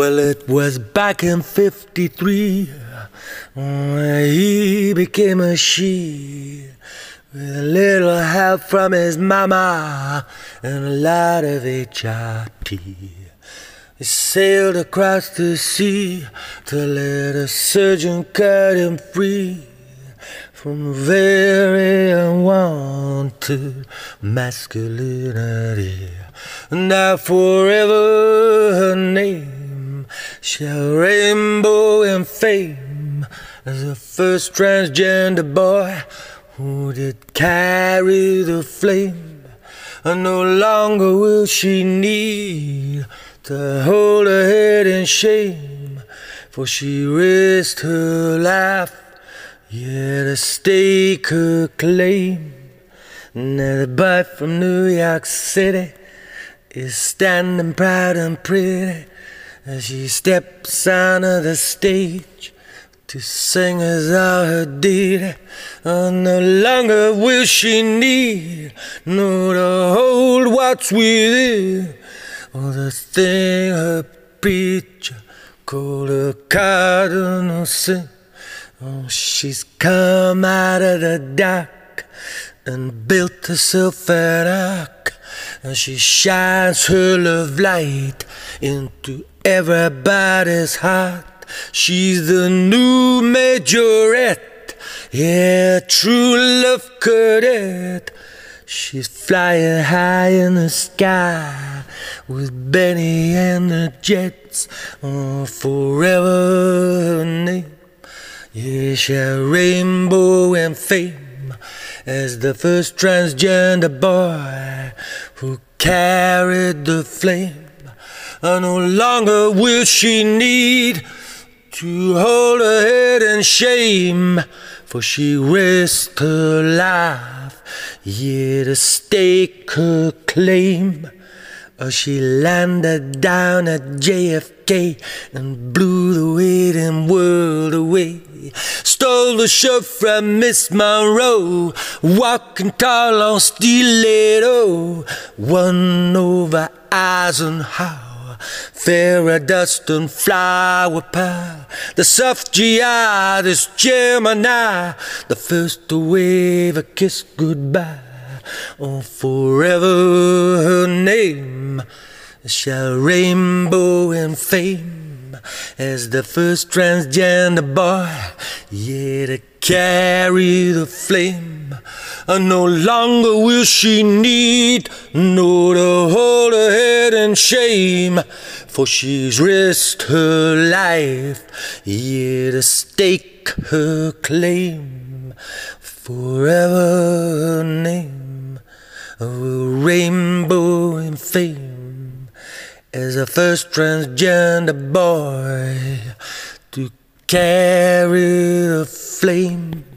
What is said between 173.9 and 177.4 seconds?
need no to hold her head in